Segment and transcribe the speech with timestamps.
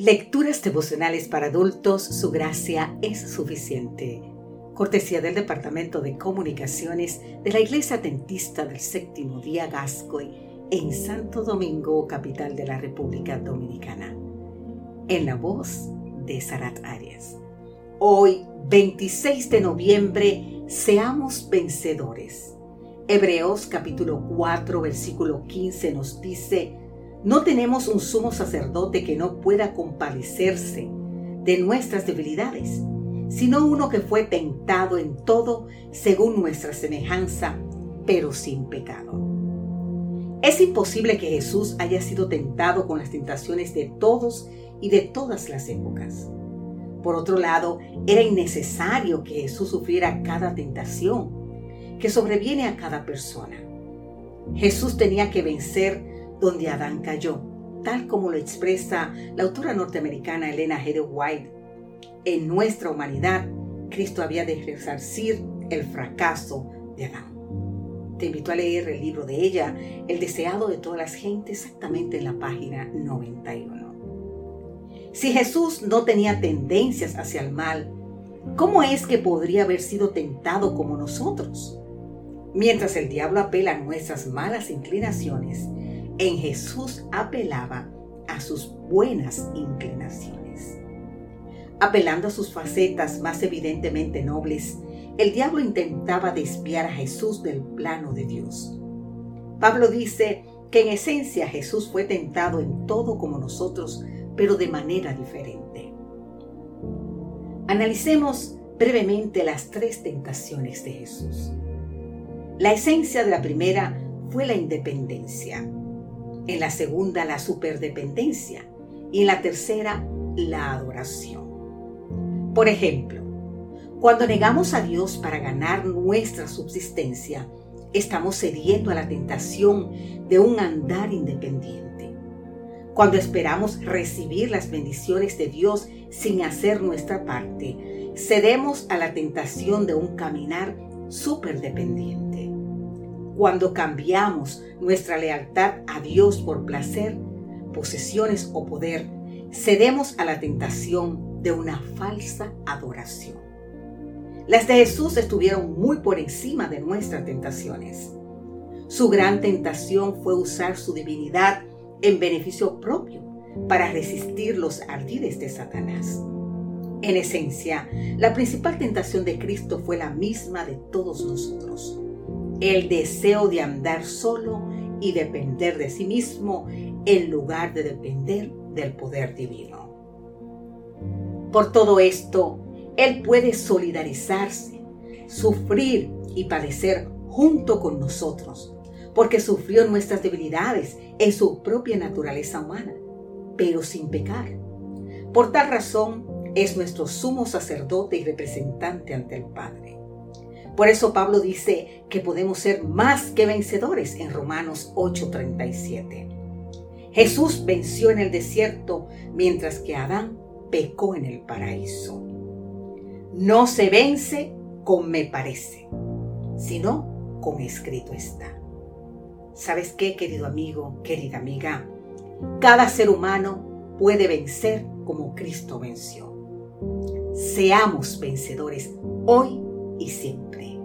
[0.00, 4.22] Lecturas devocionales para adultos, su gracia es suficiente.
[4.74, 10.30] Cortesía del Departamento de Comunicaciones de la Iglesia Adventista del Séptimo Día Gascoy
[10.70, 14.16] en Santo Domingo, capital de la República Dominicana.
[15.08, 15.88] En la voz
[16.24, 17.36] de Sarat Arias.
[17.98, 22.54] Hoy, 26 de noviembre, seamos vencedores.
[23.08, 26.87] Hebreos capítulo 4, versículo 15 nos dice,
[27.24, 30.88] no tenemos un sumo sacerdote que no pueda compadecerse
[31.44, 32.80] de nuestras debilidades,
[33.28, 37.58] sino uno que fue tentado en todo según nuestra semejanza,
[38.06, 39.18] pero sin pecado.
[40.42, 44.48] Es imposible que Jesús haya sido tentado con las tentaciones de todos
[44.80, 46.28] y de todas las épocas.
[47.02, 53.56] Por otro lado, era innecesario que Jesús sufriera cada tentación que sobreviene a cada persona.
[54.54, 56.07] Jesús tenía que vencer
[56.40, 57.40] donde Adán cayó,
[57.84, 61.06] tal como lo expresa la autora norteamericana Elena G.
[61.08, 61.52] White.
[62.24, 63.48] En nuestra humanidad,
[63.90, 67.38] Cristo había de resarcir el fracaso de Adán.
[68.18, 69.76] Te invito a leer el libro de ella,
[70.08, 73.88] El deseado de todas las gentes, exactamente en la página 91.
[75.12, 77.92] Si Jesús no tenía tendencias hacia el mal,
[78.56, 81.78] ¿cómo es que podría haber sido tentado como nosotros?
[82.54, 85.68] Mientras el diablo apela a nuestras malas inclinaciones,
[86.18, 87.88] en Jesús apelaba
[88.26, 90.78] a sus buenas inclinaciones.
[91.80, 94.78] Apelando a sus facetas más evidentemente nobles,
[95.16, 98.76] el diablo intentaba desviar a Jesús del plano de Dios.
[99.60, 104.04] Pablo dice que en esencia Jesús fue tentado en todo como nosotros,
[104.36, 105.92] pero de manera diferente.
[107.68, 111.52] Analicemos brevemente las tres tentaciones de Jesús.
[112.58, 115.68] La esencia de la primera fue la independencia
[116.48, 118.68] en la segunda la superdependencia
[119.12, 120.04] y en la tercera
[120.34, 122.52] la adoración.
[122.54, 123.22] Por ejemplo,
[124.00, 127.48] cuando negamos a Dios para ganar nuestra subsistencia,
[127.92, 132.12] estamos cediendo a la tentación de un andar independiente.
[132.94, 139.86] Cuando esperamos recibir las bendiciones de Dios sin hacer nuestra parte, cedemos a la tentación
[139.86, 140.76] de un caminar
[141.08, 142.27] superdependiente.
[143.38, 147.16] Cuando cambiamos nuestra lealtad a Dios por placer,
[147.72, 149.06] posesiones o poder,
[149.52, 153.38] cedemos a la tentación de una falsa adoración.
[154.48, 158.10] Las de Jesús estuvieron muy por encima de nuestras tentaciones.
[158.88, 161.62] Su gran tentación fue usar su divinidad
[162.02, 163.22] en beneficio propio
[163.68, 166.20] para resistir los ardides de Satanás.
[167.02, 172.00] En esencia, la principal tentación de Cristo fue la misma de todos nosotros
[172.60, 174.62] el deseo de andar solo
[175.00, 176.66] y depender de sí mismo
[177.04, 179.88] en lugar de depender del poder divino.
[181.52, 182.58] Por todo esto,
[182.96, 184.82] Él puede solidarizarse,
[185.28, 188.74] sufrir y padecer junto con nosotros,
[189.14, 192.94] porque sufrió nuestras debilidades en su propia naturaleza humana,
[193.56, 194.58] pero sin pecar.
[195.32, 199.97] Por tal razón, es nuestro sumo sacerdote y representante ante el Padre.
[200.78, 206.28] Por eso Pablo dice que podemos ser más que vencedores en Romanos 8:37.
[207.10, 210.38] Jesús venció en el desierto mientras que Adán
[210.70, 212.22] pecó en el paraíso.
[213.34, 215.88] No se vence con me parece,
[216.56, 218.56] sino con escrito está.
[219.54, 221.88] ¿Sabes qué, querido amigo, querida amiga?
[222.60, 226.32] Cada ser humano puede vencer como Cristo venció.
[227.34, 228.92] Seamos vencedores
[229.26, 229.67] hoy
[229.98, 230.77] y siempre.